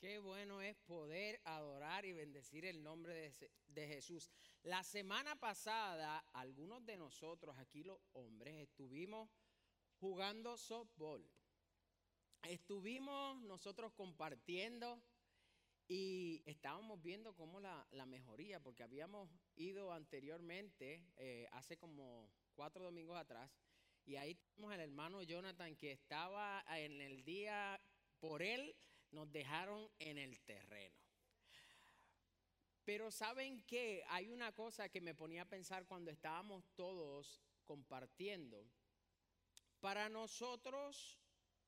[0.00, 3.34] Qué bueno es poder adorar y bendecir el nombre
[3.66, 4.30] de, Jesús.
[4.62, 9.28] La semana pasada, algunos de nosotros, aquí los hombres, estuvimos
[9.98, 11.22] jugando softball.
[12.44, 15.02] Estuvimos nosotros compartiendo
[15.86, 22.84] y estábamos viendo cómo la, la mejoría, porque habíamos ido anteriormente, eh, hace como cuatro
[22.84, 23.50] domingos atrás,
[24.06, 27.78] y ahí tenemos al hermano Jonathan que estaba en el día
[28.18, 28.74] por él
[29.12, 30.96] nos dejaron en el terreno.
[32.84, 38.66] Pero saben que hay una cosa que me ponía a pensar cuando estábamos todos compartiendo.
[39.80, 41.18] Para nosotros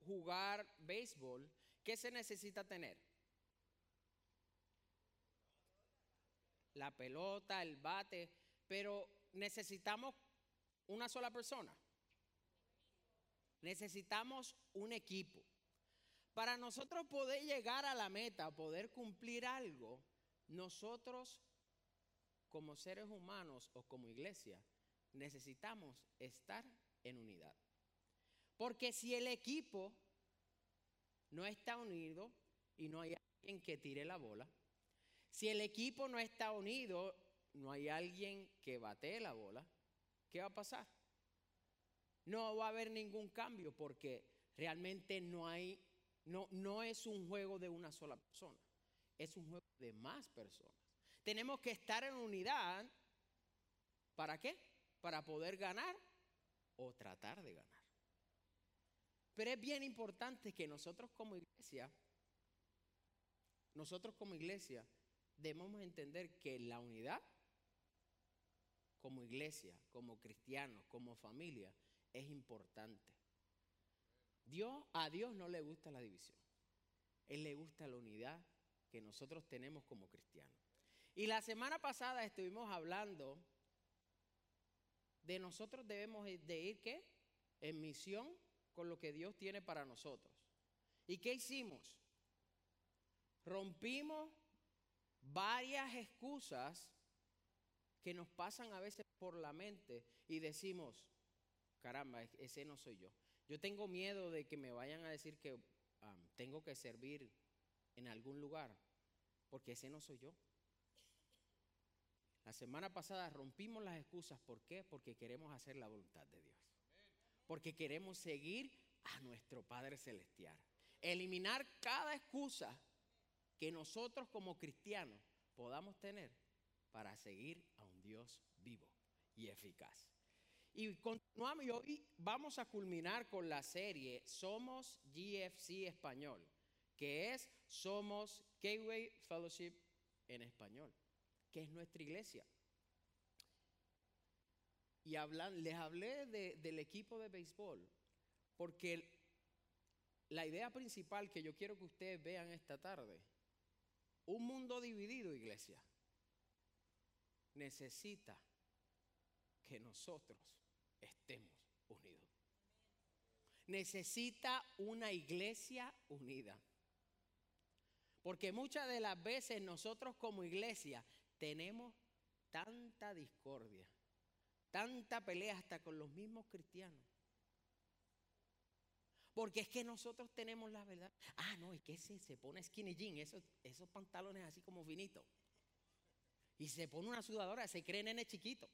[0.05, 1.51] jugar béisbol,
[1.85, 2.99] ¿qué se necesita tener?
[6.75, 8.31] La pelota, el bate,
[8.67, 10.15] pero necesitamos
[10.87, 11.75] una sola persona.
[13.61, 15.52] Necesitamos un equipo.
[16.35, 20.01] Para nosotros poder llegar a la meta, poder cumplir algo,
[20.49, 21.39] nosotros
[22.49, 24.59] como seres humanos o como iglesia
[25.13, 26.65] necesitamos estar
[27.05, 27.55] en unidad.
[28.57, 29.93] Porque si el equipo
[31.31, 32.33] no está unido
[32.77, 34.49] y no hay alguien que tire la bola,
[35.31, 37.19] si el equipo no está unido,
[37.55, 39.67] no hay alguien que batee la bola,
[40.31, 40.87] ¿qué va a pasar?
[42.25, 44.25] No va a haber ningún cambio porque
[44.57, 45.83] realmente no hay
[46.25, 48.61] no, no es un juego de una sola persona,
[49.19, 50.73] es un juego de más personas.
[51.23, 52.87] Tenemos que estar en unidad.
[54.15, 54.59] ¿Para qué?
[55.01, 55.97] Para poder ganar
[56.77, 57.83] o tratar de ganar.
[59.35, 61.91] Pero es bien importante que nosotros como iglesia,
[63.75, 64.87] nosotros como iglesia,
[65.37, 67.23] debemos entender que la unidad,
[69.01, 71.75] como iglesia, como cristianos, como familia,
[72.13, 73.13] es importante.
[74.53, 76.37] Dios, a Dios no le gusta la división.
[77.27, 78.39] Él le gusta la unidad
[78.91, 80.53] que nosotros tenemos como cristianos.
[81.15, 83.43] Y la semana pasada estuvimos hablando
[85.23, 87.03] de nosotros debemos de ir ¿qué?
[87.63, 88.37] En misión
[88.75, 90.35] con lo que Dios tiene para nosotros.
[91.07, 91.99] ¿Y qué hicimos?
[93.47, 94.31] Rompimos
[95.23, 96.91] varias excusas
[98.03, 101.07] que nos pasan a veces por la mente y decimos,
[101.81, 103.11] caramba, ese no soy yo.
[103.49, 105.59] Yo tengo miedo de que me vayan a decir que
[106.37, 107.31] tengo que servir
[107.97, 108.77] en algún lugar,
[109.49, 110.35] porque ese no soy yo.
[112.45, 114.41] La semana pasada rompimos las excusas.
[114.41, 114.83] ¿Por qué?
[114.83, 116.57] Porque queremos hacer la voluntad de Dios.
[117.47, 118.73] Porque queremos seguir
[119.05, 120.59] a nuestro Padre Celestial.
[121.01, 122.81] Eliminar cada excusa
[123.59, 125.21] que nosotros como cristianos
[125.55, 126.33] podamos tener
[126.91, 128.89] para seguir a un Dios vivo
[129.35, 130.11] y eficaz.
[130.75, 136.49] Y continuamos y hoy vamos a culminar con la serie Somos GFC Español,
[136.97, 139.75] que es Somos Gateway Fellowship
[140.29, 140.91] en español,
[141.51, 142.47] que es nuestra iglesia.
[145.05, 147.87] Y hablan, les hablé del equipo de béisbol,
[148.57, 149.11] porque
[150.31, 153.21] la idea principal que yo quiero que ustedes vean esta tarde,
[154.25, 155.83] un mundo dividido, iglesia,
[157.53, 158.41] necesita
[159.67, 160.62] que nosotros
[161.07, 161.53] estemos
[161.89, 162.23] unidos.
[163.67, 166.61] Necesita una iglesia unida.
[168.23, 171.05] Porque muchas de las veces nosotros como iglesia
[171.39, 171.95] tenemos
[172.51, 173.87] tanta discordia,
[174.71, 177.03] tanta pelea hasta con los mismos cristianos.
[179.35, 181.11] Porque es que nosotros tenemos la verdad.
[181.37, 185.25] Ah, no, es que ese se pone skinny jean, esos, esos pantalones así como finitos.
[186.59, 188.69] Y se pone una sudadora, se cree nene chiquito.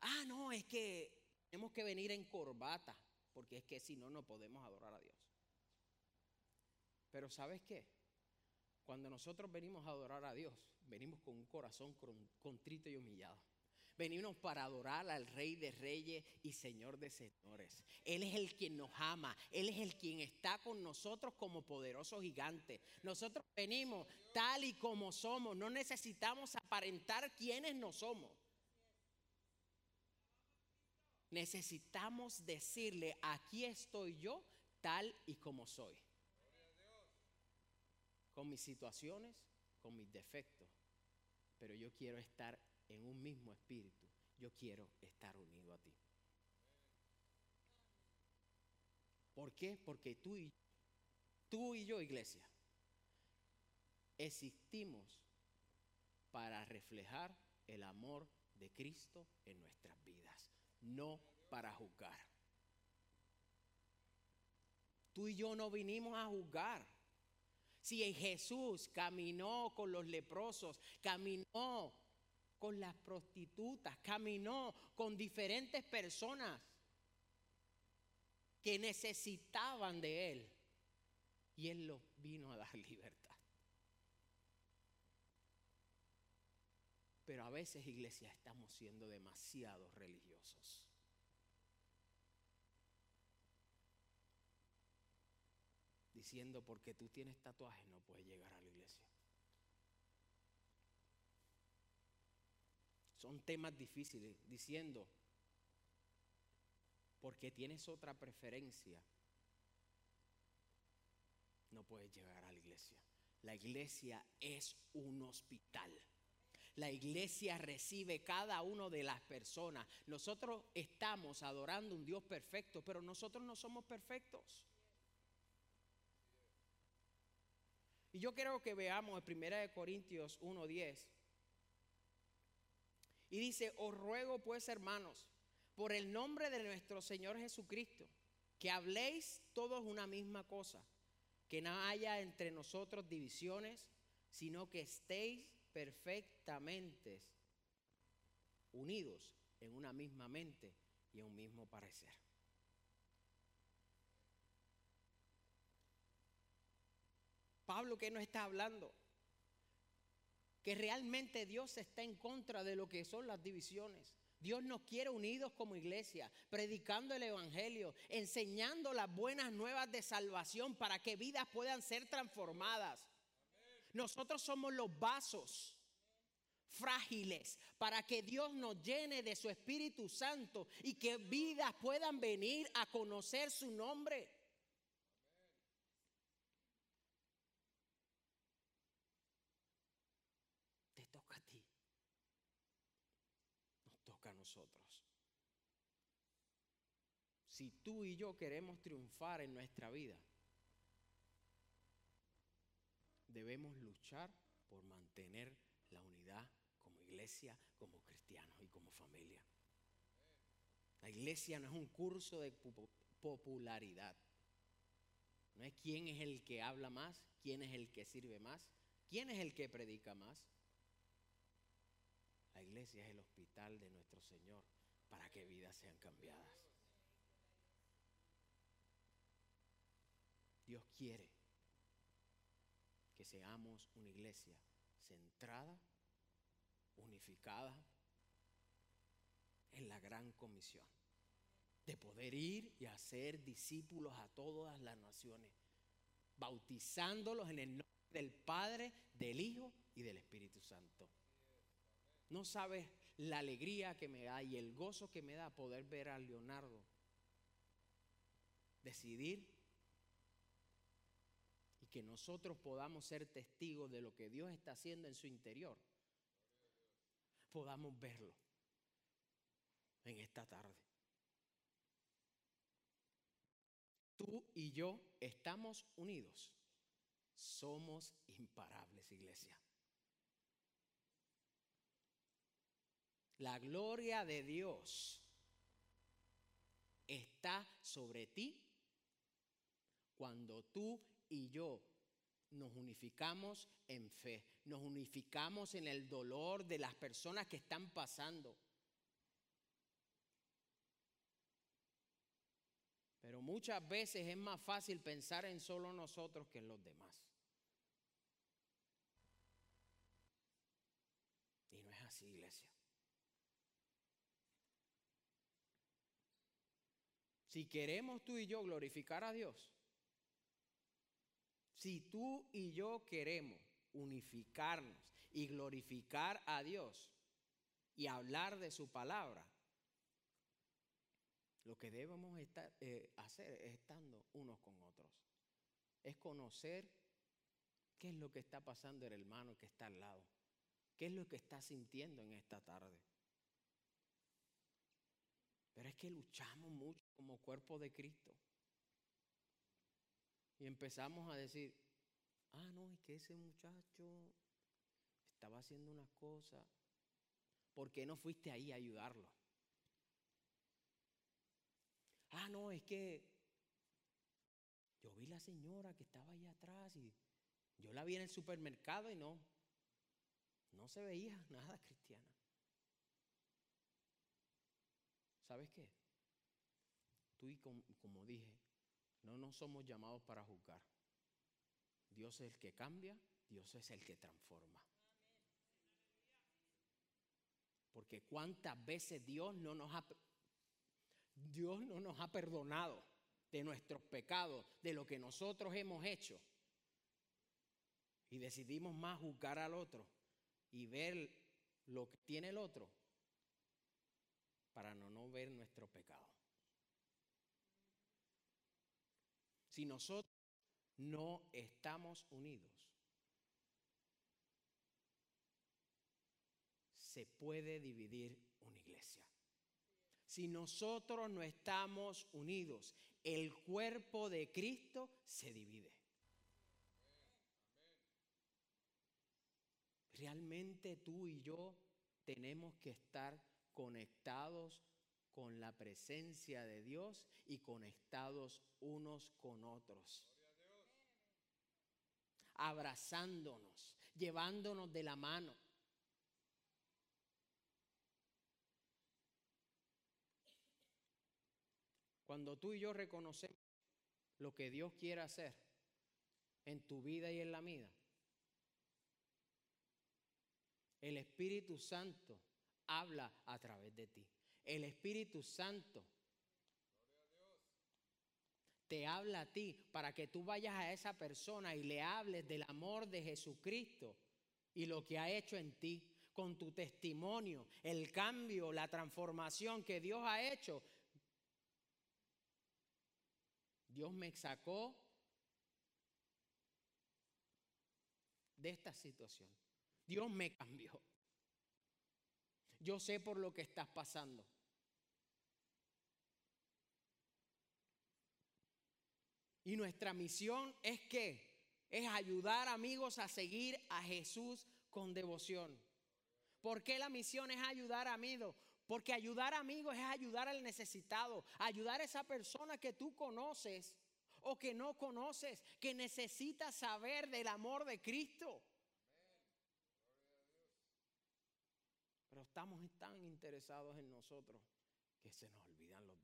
[0.00, 1.12] Ah, no, es que
[1.48, 2.96] tenemos que venir en corbata,
[3.32, 5.16] porque es que si no, no podemos adorar a Dios.
[7.10, 7.84] Pero ¿sabes qué?
[8.84, 11.96] Cuando nosotros venimos a adorar a Dios, venimos con un corazón
[12.40, 13.38] contrito y humillado.
[13.96, 17.82] Venimos para adorar al Rey de Reyes y Señor de Señores.
[18.04, 19.34] Él es el quien nos ama.
[19.50, 22.82] Él es el quien está con nosotros como poderoso gigante.
[23.02, 25.56] Nosotros venimos tal y como somos.
[25.56, 28.30] No necesitamos aparentar quiénes no somos.
[31.30, 34.44] Necesitamos decirle, aquí estoy yo
[34.80, 35.96] tal y como soy.
[38.32, 39.36] Con mis situaciones,
[39.80, 40.68] con mis defectos.
[41.58, 42.58] Pero yo quiero estar
[42.88, 44.06] en un mismo espíritu.
[44.38, 45.94] Yo quiero estar unido a ti.
[49.34, 49.76] ¿Por qué?
[49.76, 50.52] Porque tú y,
[51.48, 52.48] tú y yo, iglesia,
[54.16, 55.20] existimos
[56.30, 57.36] para reflejar
[57.66, 60.25] el amor de Cristo en nuestras vidas
[60.80, 62.18] no para juzgar.
[65.12, 66.86] Tú y yo no vinimos a juzgar.
[67.80, 71.94] Si Jesús caminó con los leprosos, caminó
[72.58, 76.60] con las prostitutas, caminó con diferentes personas
[78.62, 80.50] que necesitaban de Él.
[81.54, 83.25] Y Él los vino a dar libertad.
[87.26, 90.86] Pero a veces, iglesia, estamos siendo demasiado religiosos.
[96.12, 99.04] Diciendo, porque tú tienes tatuajes no puedes llegar a la iglesia.
[103.16, 105.08] Son temas difíciles, diciendo,
[107.20, 109.02] porque tienes otra preferencia,
[111.70, 112.96] no puedes llegar a la iglesia.
[113.42, 116.00] La iglesia es un hospital.
[116.76, 119.86] La iglesia recibe cada una de las personas.
[120.06, 124.62] Nosotros estamos adorando un Dios perfecto, pero nosotros no somos perfectos.
[128.12, 131.08] Y yo quiero que veamos en 1 Corintios 1:10.
[133.30, 135.26] Y dice, os ruego pues hermanos,
[135.74, 138.08] por el nombre de nuestro Señor Jesucristo,
[138.58, 140.82] que habléis todos una misma cosa,
[141.48, 143.88] que no haya entre nosotros divisiones,
[144.30, 147.20] sino que estéis perfectamente
[148.72, 149.30] unidos
[149.60, 150.74] en una misma mente
[151.12, 152.14] y en un mismo parecer.
[157.66, 158.94] Pablo que no está hablando
[160.62, 164.14] que realmente Dios está en contra de lo que son las divisiones.
[164.40, 170.74] Dios nos quiere unidos como iglesia, predicando el Evangelio, enseñando las buenas nuevas de salvación
[170.74, 173.06] para que vidas puedan ser transformadas.
[173.96, 175.74] Nosotros somos los vasos
[176.68, 182.70] frágiles para que Dios nos llene de su Espíritu Santo y que vidas puedan venir
[182.74, 184.28] a conocer su nombre.
[194.32, 195.02] nosotros.
[197.48, 200.16] Si tú y yo queremos triunfar en nuestra vida,
[203.36, 204.34] debemos luchar
[204.66, 205.54] por mantener
[205.90, 206.48] la unidad
[206.80, 209.42] como iglesia, como cristianos y como familia.
[211.02, 212.50] La iglesia no es un curso de
[213.20, 214.16] popularidad.
[215.56, 218.70] No es quién es el que habla más, quién es el que sirve más,
[219.06, 220.48] quién es el que predica más.
[222.54, 224.64] La iglesia es el hospital de nuestro Señor
[225.10, 226.56] para que vidas sean cambiadas.
[230.64, 231.35] Dios quiere
[233.16, 234.56] que seamos una iglesia
[234.98, 235.80] centrada,
[236.96, 237.76] unificada
[239.72, 240.84] en la gran comisión
[241.84, 245.52] de poder ir y hacer discípulos a todas las naciones,
[246.36, 251.08] bautizándolos en el nombre del Padre, del Hijo y del Espíritu Santo.
[252.28, 256.08] No sabes la alegría que me da y el gozo que me da poder ver
[256.08, 256.82] a Leonardo
[258.82, 259.55] decidir
[261.96, 265.78] que nosotros podamos ser testigos de lo que Dios está haciendo en su interior.
[267.50, 268.34] Podamos verlo
[270.04, 270.76] en esta tarde.
[274.14, 276.52] Tú y yo estamos unidos.
[277.34, 279.58] Somos imparables, iglesia.
[283.38, 285.22] La gloria de Dios
[287.06, 288.62] está sobre ti
[290.14, 291.82] cuando tú y yo
[292.50, 298.56] nos unificamos en fe, nos unificamos en el dolor de las personas que están pasando.
[303.20, 307.26] Pero muchas veces es más fácil pensar en solo nosotros que en los demás.
[311.72, 312.68] Y no es así, iglesia.
[317.48, 319.75] Si queremos tú y yo glorificar a Dios,
[321.76, 323.60] si tú y yo queremos
[323.92, 324.96] unificarnos
[325.32, 327.12] y glorificar a Dios
[327.94, 329.46] y hablar de su palabra,
[331.64, 332.32] lo que debemos
[332.80, 335.08] eh, hacer es estando unos con otros.
[336.02, 336.88] Es conocer
[337.98, 340.22] qué es lo que está pasando el hermano que está al lado.
[340.96, 342.96] ¿Qué es lo que está sintiendo en esta tarde?
[345.74, 348.34] Pero es que luchamos mucho como cuerpo de Cristo.
[350.58, 351.74] Y empezamos a decir,
[352.52, 354.32] ah, no, es que ese muchacho
[355.32, 356.66] estaba haciendo unas cosas.
[357.74, 359.26] ¿Por qué no fuiste ahí a ayudarlo?
[362.30, 363.24] Ah, no, es que
[365.02, 367.12] yo vi la señora que estaba ahí atrás y
[367.78, 369.40] Yo la vi en el supermercado y no,
[370.72, 372.30] no se veía nada cristiana.
[375.48, 375.88] ¿Sabes qué?
[377.38, 378.55] Tú y como dije,
[379.26, 380.80] no nos somos llamados para juzgar.
[382.10, 383.18] Dios es el que cambia,
[383.48, 384.80] Dios es el que transforma.
[387.92, 390.04] Porque cuántas veces Dios no nos ha
[391.52, 393.04] Dios no nos ha perdonado
[393.50, 396.40] de nuestros pecados, de lo que nosotros hemos hecho.
[398.30, 400.06] Y decidimos más juzgar al otro
[400.70, 401.30] y ver
[401.86, 402.88] lo que tiene el otro
[404.72, 406.35] para no, no ver nuestro pecado.
[409.76, 410.34] Si nosotros
[410.96, 412.72] no estamos unidos,
[416.96, 419.22] se puede dividir una iglesia.
[420.24, 425.92] Si nosotros no estamos unidos, el cuerpo de Cristo se divide.
[430.14, 431.76] Realmente tú y yo
[432.24, 433.38] tenemos que estar
[433.74, 434.80] conectados
[435.36, 440.24] con la presencia de Dios y conectados unos con otros.
[442.54, 445.54] Abrazándonos, llevándonos de la mano.
[452.24, 453.60] Cuando tú y yo reconocemos
[454.38, 455.54] lo que Dios quiere hacer
[456.64, 457.92] en tu vida y en la mía,
[461.02, 462.40] el Espíritu Santo
[462.86, 464.26] habla a través de ti.
[464.66, 466.04] El Espíritu Santo
[468.88, 472.64] te habla a ti para que tú vayas a esa persona y le hables del
[472.68, 474.16] amor de Jesucristo
[474.74, 480.00] y lo que ha hecho en ti, con tu testimonio, el cambio, la transformación que
[480.00, 480.82] Dios ha hecho.
[483.88, 484.94] Dios me sacó
[488.58, 489.48] de esta situación.
[490.06, 491.00] Dios me cambió.
[492.80, 494.44] Yo sé por lo que estás pasando.
[499.66, 501.42] Y nuestra misión es que
[501.90, 505.76] es ayudar amigos a seguir a Jesús con devoción.
[506.60, 508.54] ¿Por qué la misión es ayudar amigos?
[508.86, 513.92] Porque ayudar amigos es ayudar al necesitado, ayudar a esa persona que tú conoces
[514.42, 518.62] o que no conoces, que necesita saber del amor de Cristo.
[522.30, 524.62] Pero estamos tan interesados en nosotros
[525.20, 526.15] que se nos olvidan los.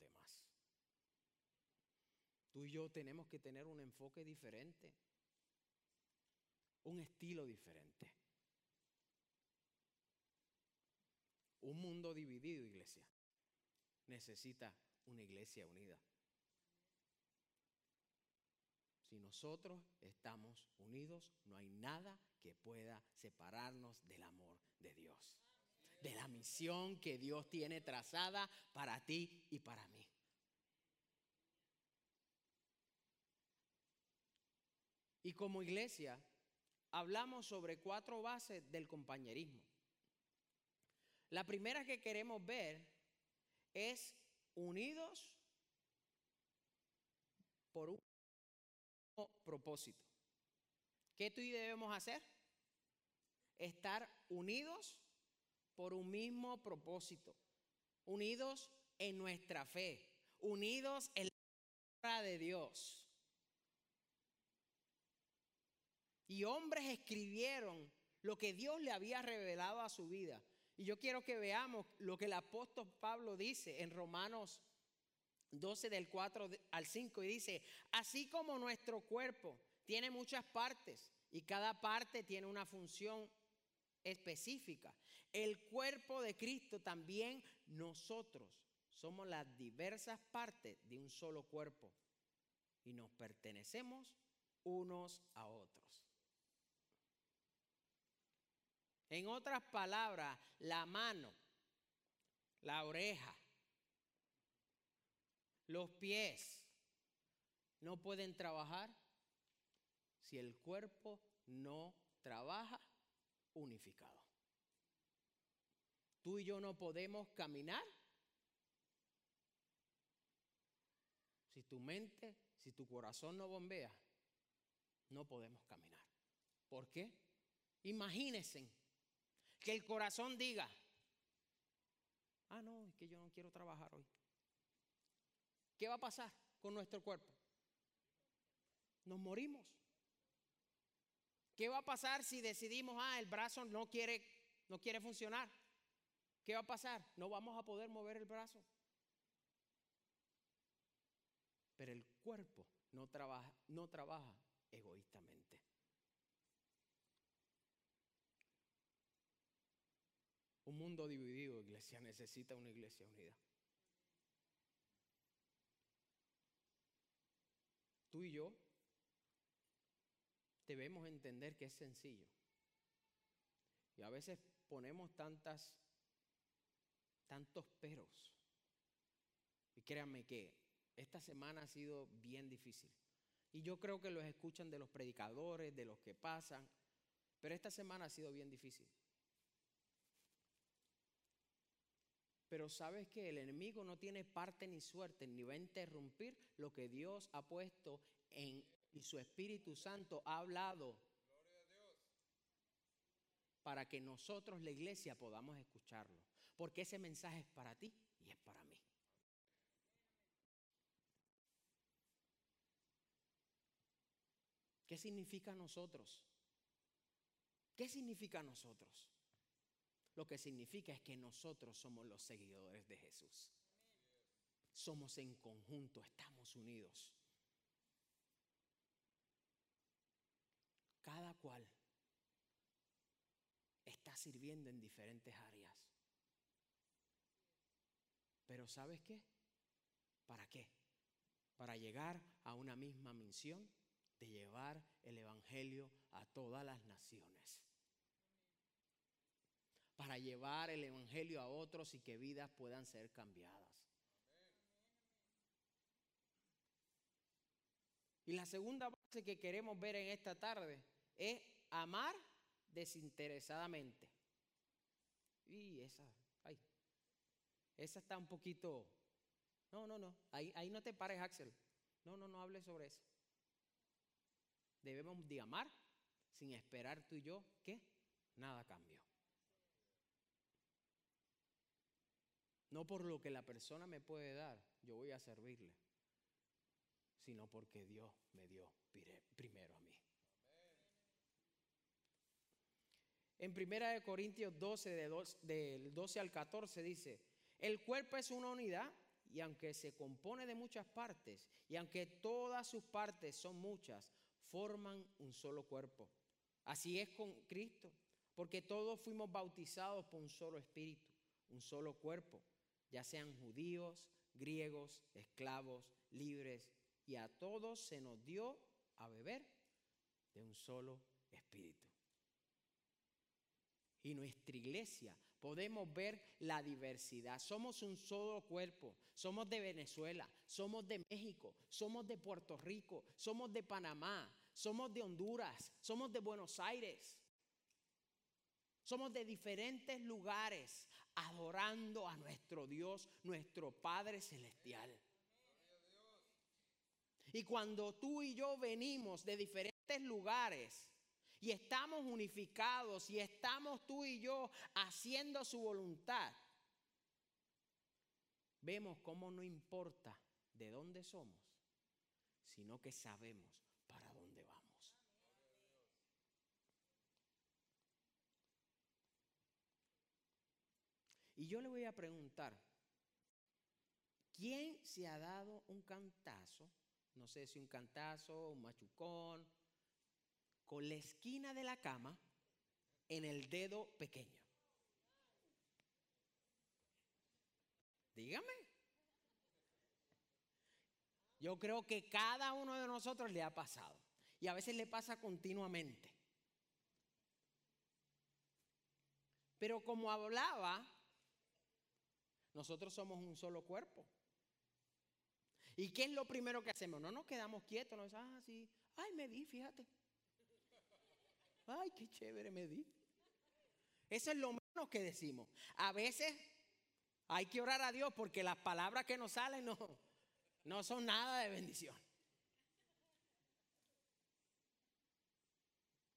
[2.52, 4.92] Tú y yo tenemos que tener un enfoque diferente,
[6.84, 8.12] un estilo diferente.
[11.62, 13.02] Un mundo dividido, iglesia,
[14.08, 14.74] necesita
[15.06, 15.98] una iglesia unida.
[19.08, 25.38] Si nosotros estamos unidos, no hay nada que pueda separarnos del amor de Dios,
[26.00, 30.01] de la misión que Dios tiene trazada para ti y para mí.
[35.22, 36.20] Y como iglesia,
[36.90, 39.62] hablamos sobre cuatro bases del compañerismo.
[41.30, 42.84] La primera que queremos ver
[43.72, 44.14] es
[44.54, 45.32] unidos
[47.72, 48.00] por un
[49.44, 50.04] propósito.
[51.16, 52.22] ¿Qué tú y debemos hacer?
[53.58, 54.98] Estar unidos
[55.74, 57.34] por un mismo propósito,
[58.04, 60.04] unidos en nuestra fe,
[60.40, 61.30] unidos en la
[62.00, 63.06] palabra de Dios.
[66.32, 70.40] Y hombres escribieron lo que Dios le había revelado a su vida.
[70.78, 74.62] Y yo quiero que veamos lo que el apóstol Pablo dice en Romanos
[75.50, 81.42] 12 del 4 al 5 y dice, así como nuestro cuerpo tiene muchas partes y
[81.42, 83.28] cada parte tiene una función
[84.02, 84.94] específica,
[85.34, 88.48] el cuerpo de Cristo también nosotros
[88.88, 91.92] somos las diversas partes de un solo cuerpo
[92.84, 94.16] y nos pertenecemos
[94.64, 96.01] unos a otros.
[99.12, 101.30] En otras palabras, la mano,
[102.62, 103.38] la oreja,
[105.66, 106.64] los pies
[107.82, 108.90] no pueden trabajar
[110.22, 112.80] si el cuerpo no trabaja
[113.52, 114.24] unificado.
[116.22, 117.84] Tú y yo no podemos caminar
[121.52, 123.94] si tu mente, si tu corazón no bombea,
[125.10, 126.06] no podemos caminar.
[126.70, 127.12] ¿Por qué?
[127.82, 128.70] Imagínense
[129.62, 130.68] que el corazón diga,
[132.48, 134.06] ah, no, es que yo no quiero trabajar hoy.
[135.78, 137.32] ¿Qué va a pasar con nuestro cuerpo?
[139.04, 139.64] Nos morimos.
[141.56, 144.22] ¿Qué va a pasar si decidimos, ah, el brazo no quiere,
[144.68, 145.50] no quiere funcionar?
[146.44, 147.04] ¿Qué va a pasar?
[147.16, 148.62] No vamos a poder mover el brazo.
[151.76, 154.34] Pero el cuerpo no trabaja, no trabaja
[154.70, 155.60] egoístamente.
[160.72, 163.34] Un mundo dividido, iglesia, necesita una iglesia unida.
[168.10, 168.54] Tú y yo
[170.66, 172.26] debemos entender que es sencillo.
[173.98, 175.74] Y a veces ponemos tantas,
[177.26, 178.32] tantos peros.
[179.76, 180.54] Y créanme que
[180.96, 182.90] esta semana ha sido bien difícil.
[183.52, 186.66] Y yo creo que los escuchan de los predicadores, de los que pasan,
[187.42, 188.86] pero esta semana ha sido bien difícil.
[192.52, 196.70] Pero sabes que el enemigo no tiene parte ni suerte, ni va a interrumpir lo
[196.70, 200.94] que Dios ha puesto en y su Espíritu Santo ha hablado
[203.62, 206.20] para que nosotros, la iglesia, podamos escucharlo.
[206.54, 207.90] Porque ese mensaje es para ti
[208.20, 208.76] y es para mí.
[214.86, 216.20] ¿Qué significa nosotros?
[217.74, 219.08] ¿Qué significa nosotros?
[220.14, 223.50] Lo que significa es que nosotros somos los seguidores de Jesús.
[224.74, 227.12] Somos en conjunto, estamos unidos.
[231.00, 231.66] Cada cual
[233.84, 235.76] está sirviendo en diferentes áreas.
[238.46, 239.22] Pero ¿sabes qué?
[240.26, 240.68] ¿Para qué?
[241.56, 243.70] Para llegar a una misma misión
[244.18, 247.62] de llevar el Evangelio a todas las naciones.
[250.02, 253.64] Para llevar el Evangelio a otros y que vidas puedan ser cambiadas.
[258.26, 260.82] Y la segunda base que queremos ver en esta tarde
[261.16, 261.40] es
[261.70, 262.16] amar
[262.72, 264.08] desinteresadamente.
[265.46, 266.04] Y esa,
[266.42, 266.58] ay,
[267.76, 268.88] esa está un poquito...
[269.70, 271.54] No, no, no, ahí, ahí no te pares, Axel.
[272.04, 273.02] No, no, no hables sobre eso
[274.82, 275.70] debemos de amar
[276.32, 277.80] sin esperar tú y yo que
[278.36, 279.01] nada cambió.
[282.72, 285.72] No por lo que la persona me puede dar, yo voy a servirle,
[287.18, 288.66] sino porque Dios me dio
[289.36, 289.90] primero a mí.
[293.38, 294.90] En 1 Corintios 12,
[295.42, 297.20] del 12 al 14 dice,
[297.60, 298.90] el cuerpo es una unidad
[299.32, 304.10] y aunque se compone de muchas partes y aunque todas sus partes son muchas,
[304.50, 306.08] forman un solo cuerpo.
[306.64, 307.92] Así es con Cristo,
[308.34, 311.10] porque todos fuimos bautizados por un solo espíritu,
[311.50, 312.40] un solo cuerpo,
[312.92, 316.70] ya sean judíos, griegos, esclavos, libres,
[317.06, 318.60] y a todos se nos dio
[318.98, 319.44] a beber
[320.34, 321.02] de un solo
[321.32, 321.88] espíritu.
[324.02, 327.38] Y nuestra iglesia podemos ver la diversidad.
[327.38, 328.94] Somos un solo cuerpo.
[329.14, 335.02] Somos de Venezuela, somos de México, somos de Puerto Rico, somos de Panamá, somos de
[335.02, 337.18] Honduras, somos de Buenos Aires.
[338.82, 344.96] Somos de diferentes lugares adorando a nuestro Dios, nuestro Padre Celestial.
[347.32, 350.86] Y cuando tú y yo venimos de diferentes lugares
[351.40, 356.32] y estamos unificados y estamos tú y yo haciendo su voluntad,
[358.60, 360.16] vemos cómo no importa
[360.54, 361.40] de dónde somos,
[362.48, 363.61] sino que sabemos
[371.42, 372.56] Y yo le voy a preguntar,
[374.30, 376.70] ¿quién se ha dado un cantazo?
[377.16, 379.44] No sé si un cantazo, un machucón,
[380.66, 382.16] con la esquina de la cama
[383.08, 384.40] en el dedo pequeño.
[388.14, 388.54] Dígame.
[391.40, 393.98] Yo creo que cada uno de nosotros le ha pasado.
[394.38, 396.14] Y a veces le pasa continuamente.
[399.58, 400.88] Pero como hablaba
[402.54, 404.06] nosotros somos un solo cuerpo.
[405.76, 407.00] ¿Y qué es lo primero que hacemos?
[407.00, 408.42] No nos quedamos quietos, no es, ah,
[408.96, 409.86] ay, me di, fíjate.
[411.66, 412.86] Ay, qué chévere me di.
[414.10, 415.48] Eso es lo menos que decimos.
[415.76, 416.36] A veces
[417.28, 419.78] hay que orar a Dios porque las palabras que nos salen no,
[420.64, 421.96] no son nada de bendición.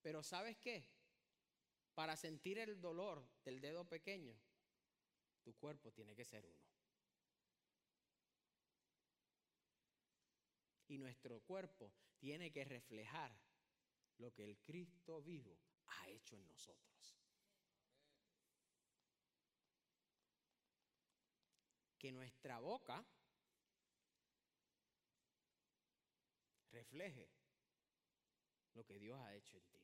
[0.02, 0.86] Pero ¿sabes qué?
[1.94, 4.38] Para sentir el dolor del dedo pequeño,
[5.46, 6.66] tu cuerpo tiene que ser uno.
[10.88, 13.32] Y nuestro cuerpo tiene que reflejar
[14.18, 15.56] lo que el Cristo vivo
[15.86, 17.20] ha hecho en nosotros.
[22.00, 23.06] Que nuestra boca
[26.72, 27.30] refleje
[28.74, 29.75] lo que Dios ha hecho en ti.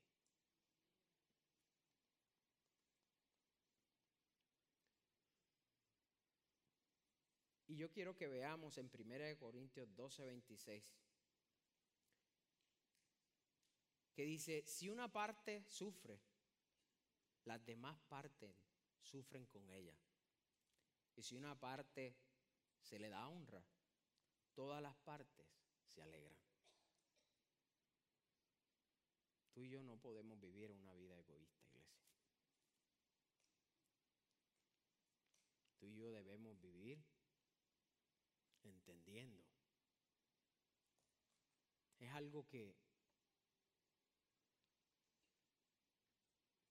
[7.72, 10.94] Y yo quiero que veamos en 1 Corintios 12, 26,
[14.14, 16.20] que dice, si una parte sufre,
[17.46, 18.54] las demás partes
[19.00, 19.96] sufren con ella.
[21.16, 22.14] Y si una parte
[22.82, 23.64] se le da honra,
[24.54, 25.48] todas las partes
[25.86, 26.38] se alegran.
[29.54, 32.04] Tú y yo no podemos vivir una vida egoísta, iglesia.
[35.80, 37.02] Tú y yo debemos vivir
[38.64, 39.44] entendiendo.
[42.12, 42.76] Es algo que,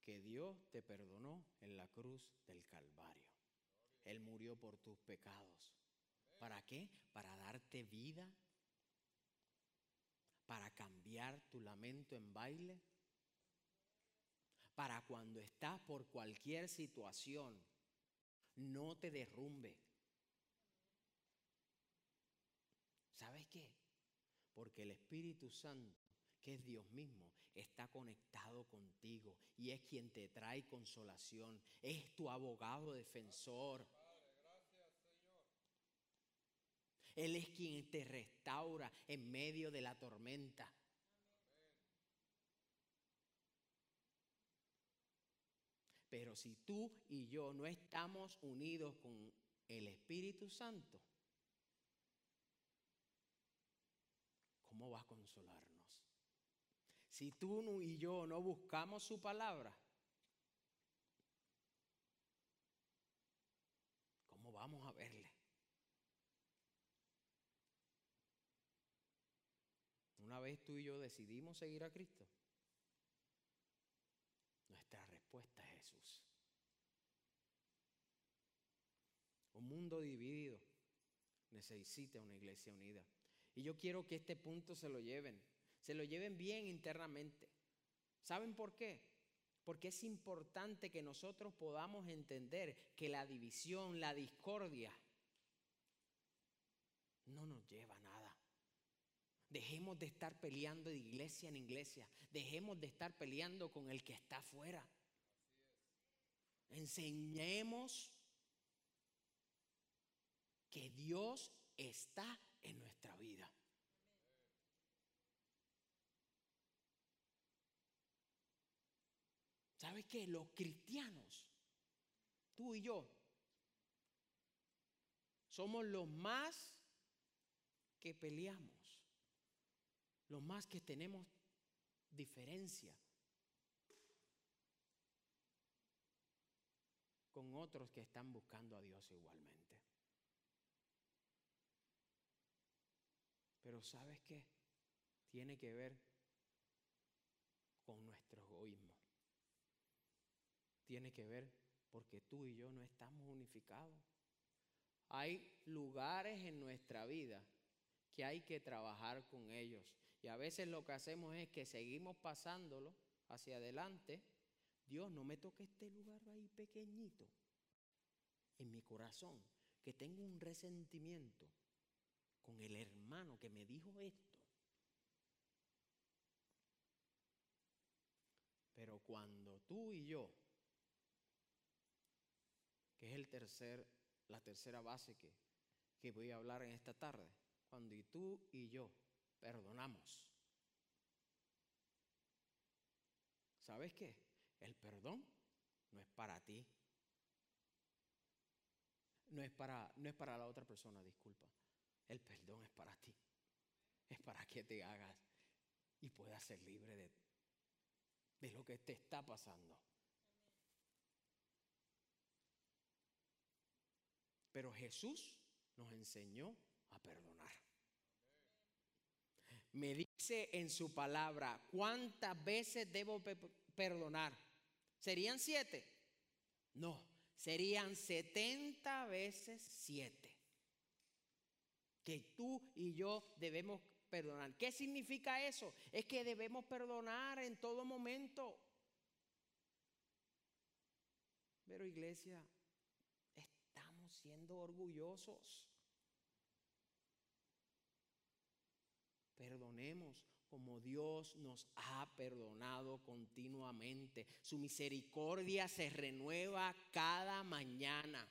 [0.03, 3.33] que Dios te perdonó en la cruz del Calvario.
[4.05, 5.75] Él murió por tus pecados.
[6.37, 6.91] ¿Para qué?
[7.13, 8.31] Para darte vida.
[10.45, 12.83] Para cambiar tu lamento en baile.
[14.75, 17.59] Para cuando estás por cualquier situación,
[18.57, 19.79] no te derrumbe.
[23.15, 23.80] ¿Sabes qué?
[24.55, 25.99] Porque el Espíritu Santo,
[26.43, 32.31] que es Dios mismo, está conectado contigo y es quien te trae consolación, es tu
[32.31, 33.87] abogado defensor.
[37.15, 40.73] Él es quien te restaura en medio de la tormenta.
[46.09, 49.33] Pero si tú y yo no estamos unidos con
[49.69, 51.01] el Espíritu Santo,
[54.81, 55.83] ¿cómo va a consolarnos?
[57.11, 59.77] Si tú y yo no buscamos su palabra,
[64.31, 65.31] ¿cómo vamos a verle?
[70.21, 72.27] Una vez tú y yo decidimos seguir a Cristo,
[74.67, 76.23] nuestra respuesta es Jesús.
[79.53, 80.59] Un mundo dividido
[81.51, 83.05] necesita una iglesia unida.
[83.61, 85.39] Y yo quiero que este punto se lo lleven,
[85.83, 87.51] se lo lleven bien internamente.
[88.23, 89.03] ¿Saben por qué?
[89.65, 94.91] Porque es importante que nosotros podamos entender que la división, la discordia,
[97.27, 98.35] no nos lleva a nada.
[99.51, 102.09] Dejemos de estar peleando de iglesia en iglesia.
[102.31, 104.89] Dejemos de estar peleando con el que está afuera.
[106.71, 108.11] Enseñemos
[110.71, 113.51] que Dios está en nuestra vida.
[119.77, 120.27] ¿Sabes qué?
[120.27, 121.47] Los cristianos,
[122.55, 123.11] tú y yo,
[125.49, 126.77] somos los más
[127.99, 129.03] que peleamos,
[130.29, 131.27] los más que tenemos
[132.11, 132.95] diferencia
[137.31, 139.70] con otros que están buscando a Dios igualmente.
[143.71, 144.43] Pero ¿sabes qué?
[145.29, 145.97] Tiene que ver
[147.85, 148.91] con nuestro egoísmo.
[150.87, 151.49] Tiene que ver
[151.93, 153.95] porque tú y yo no estamos unificados.
[155.09, 157.47] Hay lugares en nuestra vida
[158.13, 159.95] que hay que trabajar con ellos.
[160.21, 162.93] Y a veces lo que hacemos es que seguimos pasándolo
[163.29, 164.21] hacia adelante.
[164.87, 167.25] Dios, no me toque este lugar ahí pequeñito
[168.59, 169.41] en mi corazón,
[169.81, 171.47] que tengo un resentimiento
[172.51, 174.29] con el hermano que me dijo esto.
[178.75, 180.29] Pero cuando tú y yo,
[182.99, 183.87] que es el tercer,
[184.27, 185.33] la tercera base que,
[186.01, 187.31] que voy a hablar en esta tarde,
[187.69, 188.91] cuando tú y yo
[189.39, 190.25] perdonamos,
[193.61, 194.17] ¿sabes qué?
[194.59, 195.25] El perdón
[195.93, 196.67] no es para ti.
[199.29, 201.47] No es para, no es para la otra persona, disculpa.
[202.11, 203.15] El perdón es para ti.
[204.09, 205.17] Es para que te hagas
[206.01, 207.13] y puedas ser libre de,
[208.41, 209.79] de lo que te está pasando.
[214.51, 215.37] Pero Jesús
[215.77, 216.57] nos enseñó
[216.89, 217.53] a perdonar.
[219.73, 223.23] Me dice en su palabra, ¿cuántas veces debo
[223.77, 224.37] perdonar?
[224.99, 225.87] ¿Serían siete?
[226.75, 227.01] No,
[227.37, 230.30] serían setenta veces siete
[232.05, 234.55] que tú y yo debemos perdonar.
[234.57, 235.75] ¿Qué significa eso?
[235.93, 238.59] Es que debemos perdonar en todo momento.
[241.67, 242.45] Pero iglesia,
[243.37, 245.67] estamos siendo orgullosos.
[249.37, 254.27] Perdonemos como Dios nos ha perdonado continuamente.
[254.41, 258.29] Su misericordia se renueva cada mañana.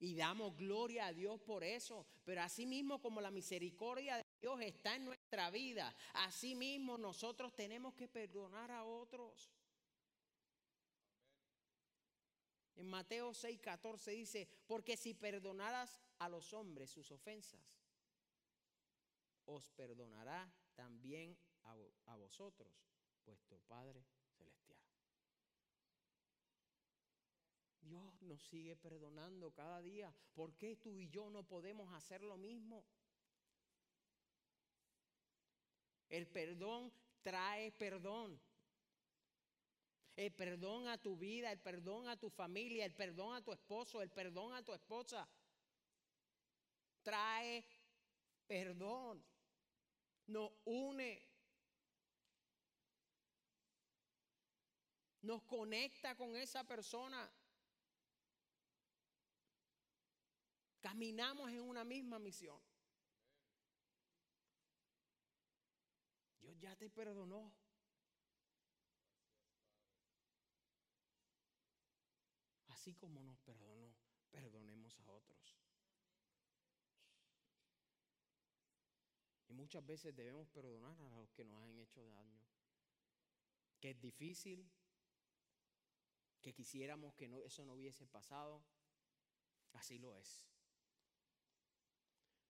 [0.00, 2.06] Y damos gloria a Dios por eso.
[2.24, 7.54] Pero así mismo como la misericordia de Dios está en nuestra vida, así mismo nosotros
[7.54, 9.50] tenemos que perdonar a otros.
[12.76, 17.82] En Mateo 6:14 dice, porque si perdonaras a los hombres sus ofensas,
[19.46, 21.74] os perdonará también a,
[22.06, 22.72] a vosotros
[23.24, 24.06] vuestro Padre
[24.36, 24.78] Celestial.
[27.88, 30.14] Dios nos sigue perdonando cada día.
[30.34, 32.84] ¿Por qué tú y yo no podemos hacer lo mismo?
[36.10, 38.40] El perdón trae perdón.
[40.16, 44.02] El perdón a tu vida, el perdón a tu familia, el perdón a tu esposo,
[44.02, 45.28] el perdón a tu esposa.
[47.02, 47.64] Trae
[48.46, 49.24] perdón.
[50.26, 51.22] Nos une.
[55.22, 57.30] Nos conecta con esa persona.
[60.88, 62.58] Caminamos en una misma misión.
[66.40, 67.52] Dios ya te perdonó.
[72.68, 73.94] Así como nos perdonó,
[74.30, 75.60] perdonemos a otros.
[79.48, 82.40] Y muchas veces debemos perdonar a los que nos han hecho daño.
[83.78, 84.66] Que es difícil,
[86.40, 88.64] que quisiéramos que no, eso no hubiese pasado.
[89.74, 90.48] Así lo es.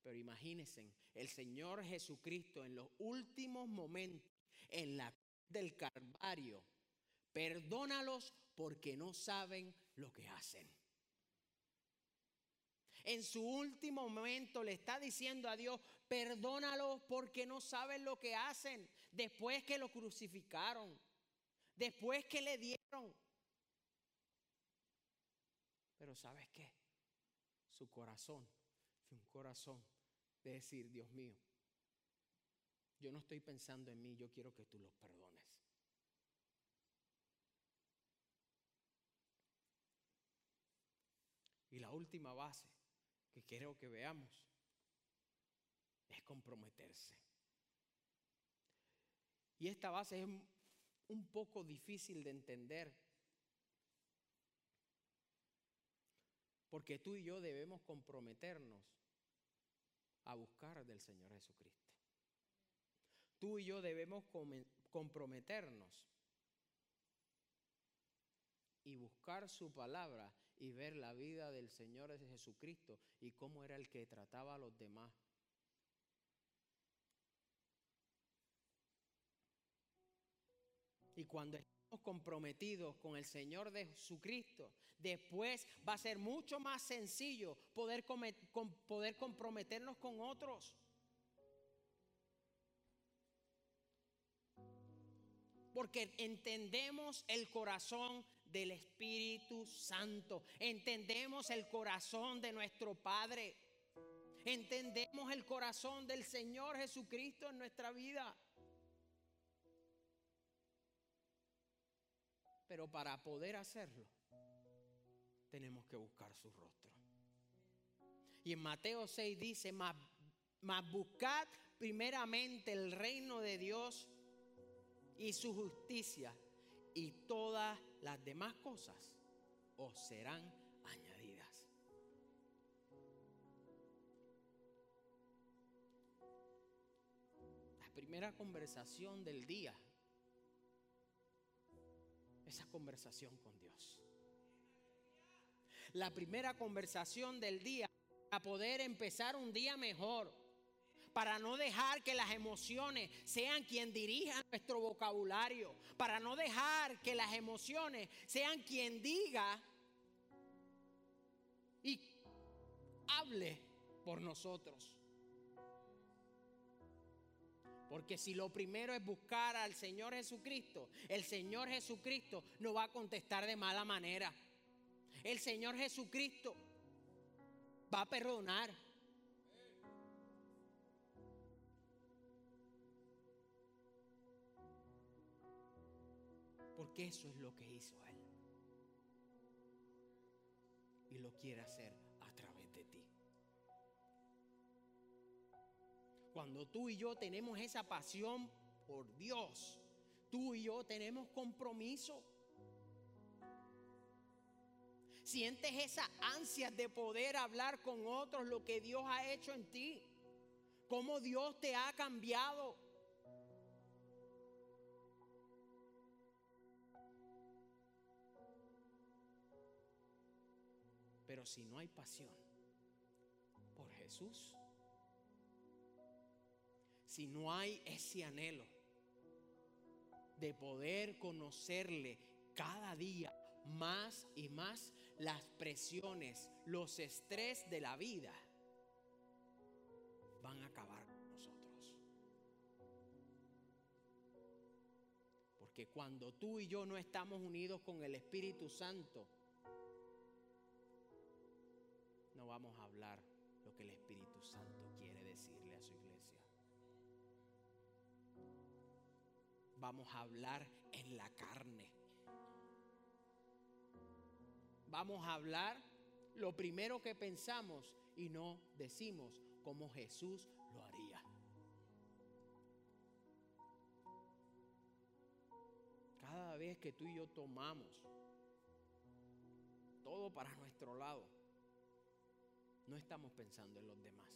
[0.03, 4.33] Pero imagínense, el Señor Jesucristo en los últimos momentos,
[4.71, 5.13] en la
[5.49, 6.63] del Calvario,
[7.33, 10.71] perdónalos porque no saben lo que hacen.
[13.05, 18.35] En su último momento le está diciendo a Dios, perdónalos porque no saben lo que
[18.35, 20.99] hacen después que lo crucificaron,
[21.75, 23.15] después que le dieron.
[25.97, 26.71] Pero ¿sabes qué?
[27.71, 28.47] Su corazón
[29.11, 29.83] un corazón
[30.43, 31.37] de decir, Dios mío,
[33.01, 35.41] yo no estoy pensando en mí, yo quiero que tú los perdones.
[41.71, 42.67] Y la última base
[43.31, 44.31] que quiero que veamos
[46.09, 47.17] es comprometerse.
[49.61, 50.29] Y esta base es
[51.09, 52.95] un poco difícil de entender.
[56.69, 58.98] Porque tú y yo debemos comprometernos
[60.29, 61.89] a buscar del Señor Jesucristo.
[63.39, 64.25] Tú y yo debemos
[64.91, 66.07] comprometernos
[68.85, 73.89] y buscar su palabra y ver la vida del Señor Jesucristo y cómo era el
[73.89, 75.13] que trataba a los demás.
[81.15, 81.59] Y cuando
[81.97, 89.17] comprometidos con el Señor de Jesucristo, después va a ser mucho más sencillo poder, poder
[89.17, 90.75] comprometernos con otros.
[95.73, 103.57] Porque entendemos el corazón del Espíritu Santo, entendemos el corazón de nuestro Padre,
[104.45, 108.35] entendemos el corazón del Señor Jesucristo en nuestra vida.
[112.69, 114.07] Pero para poder hacerlo,
[115.51, 116.89] tenemos que buscar su rostro.
[118.45, 119.97] Y en Mateo 6 dice, más,
[120.91, 124.09] buscad primeramente el reino de Dios
[125.17, 126.35] y su justicia
[126.95, 129.15] y todas las demás cosas
[129.77, 130.43] os serán
[130.85, 131.67] añadidas.
[137.79, 139.75] La primera conversación del día,
[142.49, 143.99] esa conversación con Dios
[145.95, 147.89] la primera conversación del día
[148.31, 150.33] para poder empezar un día mejor.
[151.13, 155.75] Para no dejar que las emociones sean quien dirija nuestro vocabulario.
[155.97, 159.61] Para no dejar que las emociones sean quien diga
[161.83, 161.99] y
[163.09, 163.59] hable
[164.05, 164.98] por nosotros.
[167.89, 172.89] Porque si lo primero es buscar al Señor Jesucristo, el Señor Jesucristo no va a
[172.89, 174.33] contestar de mala manera.
[175.25, 176.55] El Señor Jesucristo
[177.93, 178.71] va a perdonar.
[186.77, 188.17] Porque eso es lo que hizo Él.
[191.11, 192.08] Y lo quiere hacer
[196.39, 198.49] Cuando tú y yo tenemos esa pasión
[198.87, 199.77] por Dios,
[200.31, 202.23] tú y yo tenemos compromiso.
[205.25, 210.01] Sientes esa ansia de poder hablar con otros lo que Dios ha hecho en ti.
[210.87, 212.77] Cómo Dios te ha cambiado.
[221.27, 222.31] Pero si no hay pasión
[223.75, 224.55] por Jesús,
[227.09, 228.67] si no hay ese anhelo
[230.39, 232.19] de poder conocerle
[232.55, 233.33] cada día
[233.65, 238.33] más y más las presiones, los estrés de la vida,
[240.43, 241.95] van a acabar con nosotros.
[245.59, 249.27] Porque cuando tú y yo no estamos unidos con el Espíritu Santo,
[252.35, 253.28] no vamos a hablar
[259.81, 261.91] Vamos a hablar en la carne.
[264.89, 265.83] Vamos a hablar
[266.35, 271.23] lo primero que pensamos y no decimos como Jesús lo haría.
[276.21, 278.03] Cada vez que tú y yo tomamos
[280.03, 281.25] todo para nuestro lado,
[282.87, 284.27] no estamos pensando en los demás.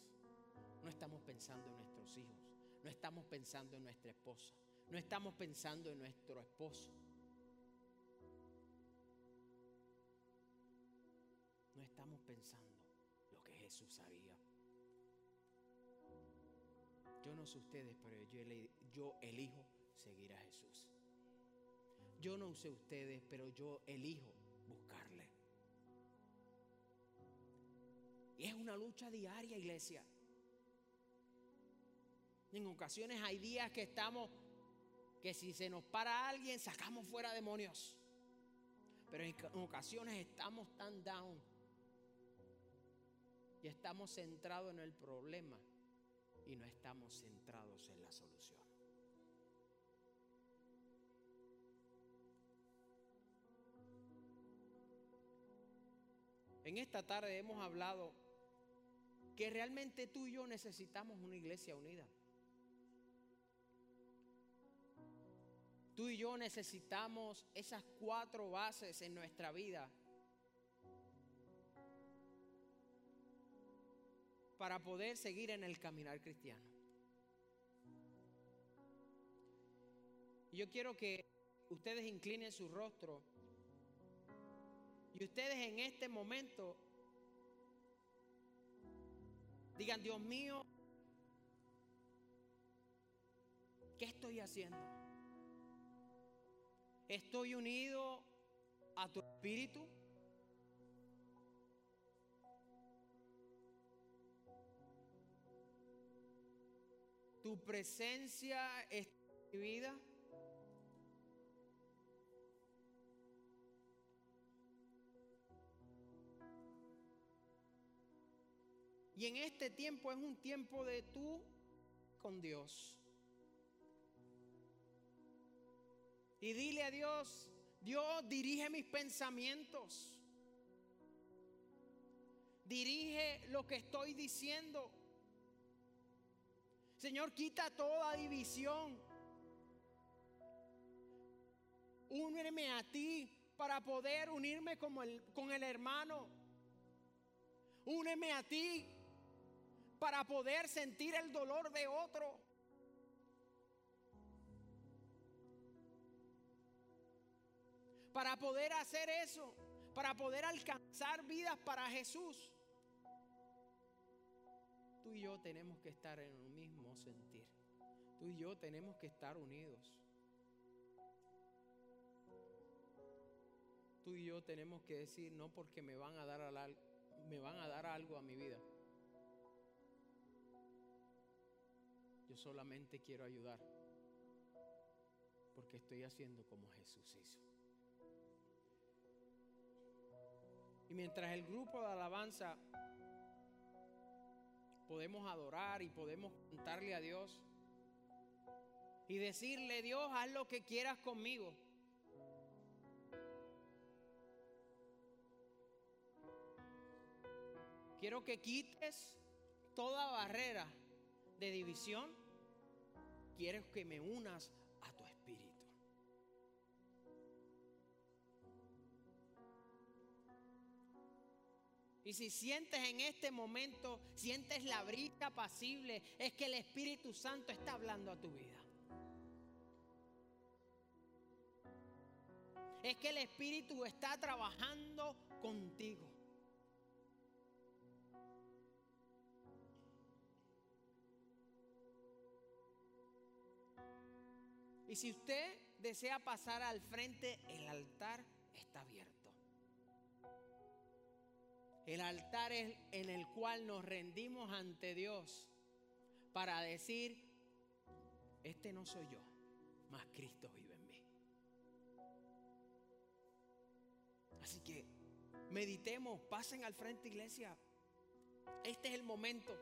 [0.83, 2.37] No estamos pensando en nuestros hijos.
[2.83, 4.53] No estamos pensando en nuestra esposa.
[4.93, 6.91] No estamos pensando en nuestro esposo.
[11.75, 12.77] No estamos pensando
[13.33, 14.37] lo que Jesús haría.
[17.25, 18.45] Yo no sé ustedes, pero yo,
[18.93, 20.87] yo elijo seguir a Jesús.
[22.21, 24.31] Yo no sé ustedes, pero yo elijo
[24.69, 25.27] buscarle.
[28.37, 30.05] Y es una lucha diaria, iglesia.
[32.53, 34.29] En ocasiones hay días que estamos,
[35.23, 37.97] que si se nos para alguien, sacamos fuera demonios.
[39.09, 41.39] Pero en ocasiones estamos tan down
[43.63, 45.57] y estamos centrados en el problema
[46.47, 48.59] y no estamos centrados en la solución.
[56.65, 58.13] En esta tarde hemos hablado
[59.37, 62.07] que realmente tú y yo necesitamos una iglesia unida.
[66.03, 69.89] Tú y yo necesitamos esas cuatro bases en nuestra vida
[74.59, 76.61] para poder seguir en el caminar cristiano.
[80.51, 81.25] Yo quiero que
[81.71, 83.23] ustedes inclinen su rostro
[85.15, 86.77] y ustedes en este momento
[89.79, 90.67] digan, Dios mío,
[93.97, 95.02] ¿qué estoy haciendo?
[97.13, 98.25] ¿Estoy unido
[98.97, 99.87] a tu espíritu?
[107.43, 109.09] tu presencia es
[109.53, 109.93] mi vida.
[119.17, 121.43] Y en este tiempo es un tiempo de tú
[122.23, 122.97] con Dios.
[126.43, 127.49] Y dile a Dios,
[127.81, 130.19] Dios dirige mis pensamientos.
[132.65, 134.91] Dirige lo que estoy diciendo.
[136.97, 139.01] Señor, quita toda división.
[142.11, 146.27] Úneme a ti para poder unirme con el, con el hermano.
[147.85, 148.85] Úneme a ti
[150.01, 152.52] para poder sentir el dolor de otro.
[158.13, 159.55] Para poder hacer eso,
[159.95, 162.53] para poder alcanzar vidas para Jesús
[165.03, 167.45] tú y yo tenemos que estar en el mismo sentir.
[168.19, 169.93] Tú y yo tenemos que estar unidos.
[174.05, 176.41] Tú y yo tenemos que decir no porque me van a dar,
[177.29, 178.59] me van a dar algo a mi vida.
[182.29, 183.61] Yo solamente quiero ayudar
[185.55, 187.39] porque estoy haciendo como Jesús hizo.
[190.93, 192.55] Y mientras el grupo de alabanza
[194.87, 197.41] podemos adorar y podemos contarle a Dios
[199.09, 201.57] y decirle, Dios, haz lo que quieras conmigo.
[207.99, 209.17] Quiero que quites
[209.75, 210.67] toda barrera
[211.41, 212.11] de división.
[213.39, 214.53] Quiero que me unas
[222.05, 227.53] Y si sientes en este momento, sientes la brisa pasible, es que el Espíritu Santo
[227.53, 228.57] está hablando a tu vida.
[232.83, 236.13] Es que el Espíritu está trabajando contigo.
[244.89, 248.23] Y si usted desea pasar al frente, el altar
[248.53, 249.12] está abierto.
[251.87, 255.49] El altar es en el cual nos rendimos ante Dios
[256.33, 257.17] para decir,
[258.45, 259.19] este no soy yo,
[259.91, 261.03] mas Cristo vive en mí.
[264.43, 264.87] Así que
[265.51, 267.57] meditemos, pasen al frente iglesia.
[268.65, 269.53] Este es el momento.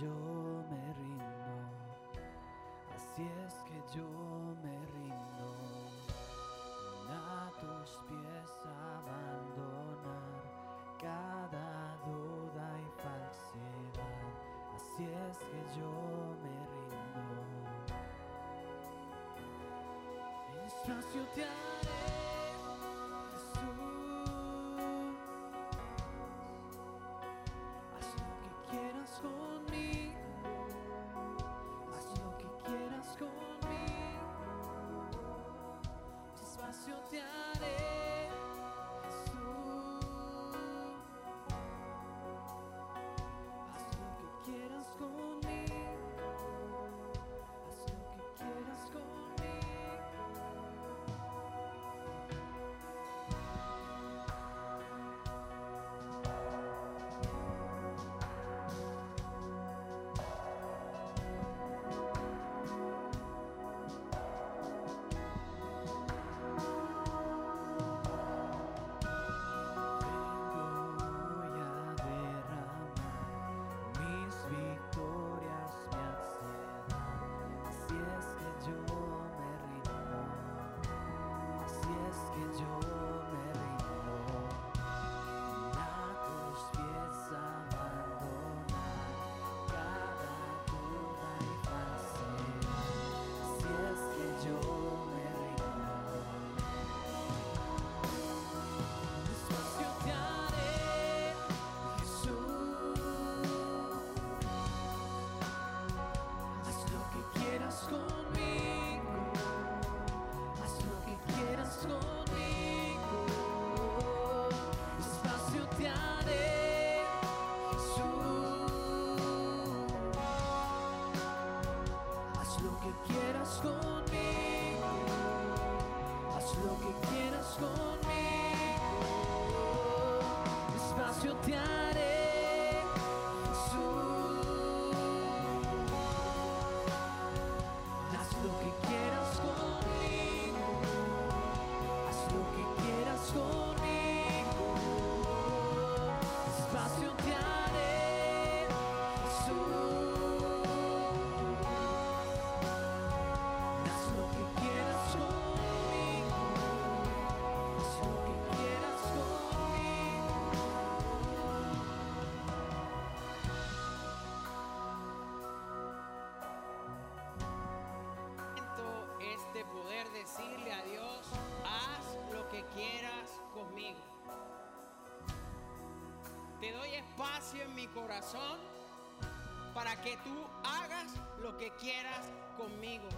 [0.00, 0.10] Yo
[0.70, 1.56] me rindo,
[2.94, 4.08] así es que yo
[4.62, 5.48] me rindo,
[7.08, 8.50] a tus pies
[8.98, 10.42] abandonar
[11.00, 14.28] cada duda y falsedad,
[14.74, 15.90] así es que yo
[16.42, 16.96] me rindo.
[20.66, 21.95] espacio te haré.
[123.58, 124.88] conmigo,
[126.36, 129.00] haz lo que quieras conmigo,
[130.76, 131.95] espacio te haré.
[172.74, 174.00] quieras conmigo.
[176.60, 178.58] Te doy espacio en mi corazón
[179.74, 183.08] para que tú hagas lo que quieras conmigo.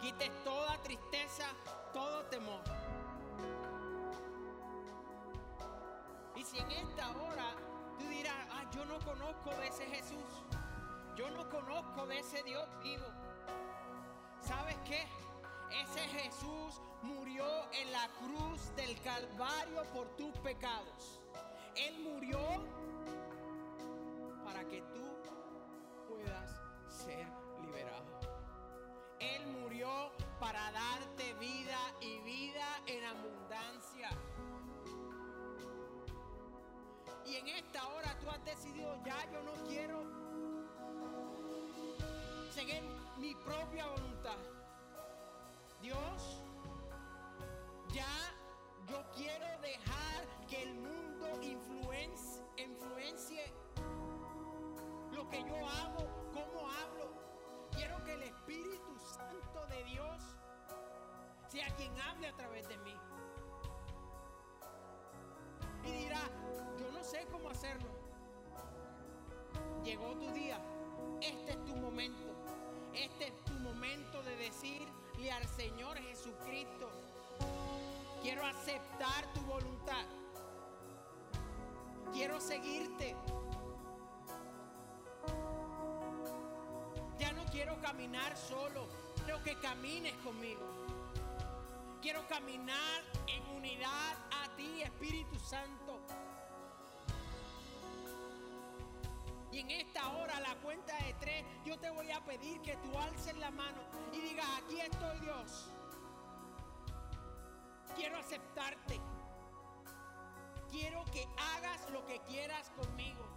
[0.00, 1.46] Quites toda tristeza,
[1.92, 2.62] todo temor.
[6.36, 7.54] Y si en esta hora
[7.98, 10.44] tú dirás, ah, yo no conozco de ese Jesús,
[11.16, 13.06] yo no conozco de ese Dios vivo,
[14.40, 15.06] ¿sabes qué?
[15.82, 21.20] Ese Jesús murió en la cruz del Calvario por tus pecados.
[21.74, 22.38] Él murió
[24.44, 25.04] para que tú
[26.08, 27.26] puedas ser
[27.60, 28.20] liberado.
[29.18, 34.10] Él murió para darte vida y vida en abundancia.
[37.26, 40.04] Y en esta hora tú has decidido, ya yo no quiero
[42.52, 42.82] seguir
[43.18, 44.53] mi propia voluntad.
[45.84, 46.42] Dios,
[47.92, 48.06] ya
[48.86, 51.28] yo quiero dejar que el mundo
[52.56, 53.52] influencie,
[55.12, 57.12] lo que yo hago, cómo hablo.
[57.70, 60.22] Quiero que el Espíritu Santo de Dios
[61.48, 62.96] sea quien hable a través de mí.
[65.84, 66.22] Y dirá,
[66.78, 67.90] yo no sé cómo hacerlo.
[69.84, 70.58] Llegó tu día.
[71.20, 72.32] Este es tu momento.
[72.94, 74.36] Este es tu momento de
[75.14, 76.90] decirle al Señor Jesucristo,
[78.22, 80.04] quiero aceptar tu voluntad.
[82.12, 83.16] Quiero seguirte.
[87.18, 88.86] Ya no quiero caminar solo.
[89.24, 90.60] Quiero que camines conmigo.
[92.00, 96.00] Quiero caminar en unidad a ti, Espíritu Santo.
[99.54, 102.98] Y en esta hora, la cuenta de tres, yo te voy a pedir que tú
[102.98, 103.82] alces la mano
[104.12, 105.70] y digas, aquí estoy Dios.
[107.94, 109.00] Quiero aceptarte.
[110.72, 111.24] Quiero que
[111.54, 113.33] hagas lo que quieras conmigo.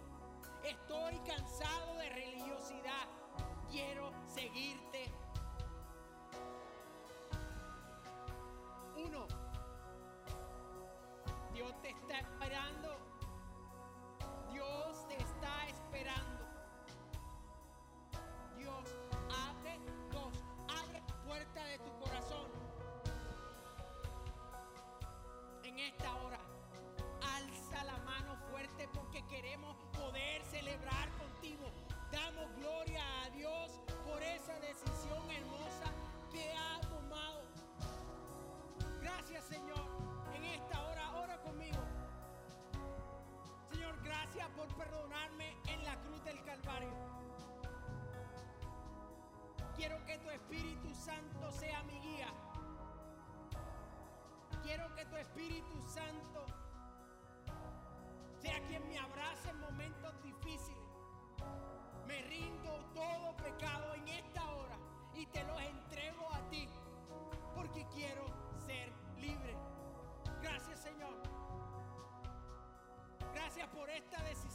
[63.60, 64.76] En esta hora
[65.14, 66.68] y te los entrego a ti
[67.56, 68.24] porque quiero
[68.64, 69.56] ser libre.
[70.40, 71.14] Gracias Señor.
[73.34, 74.47] Gracias por esta decisión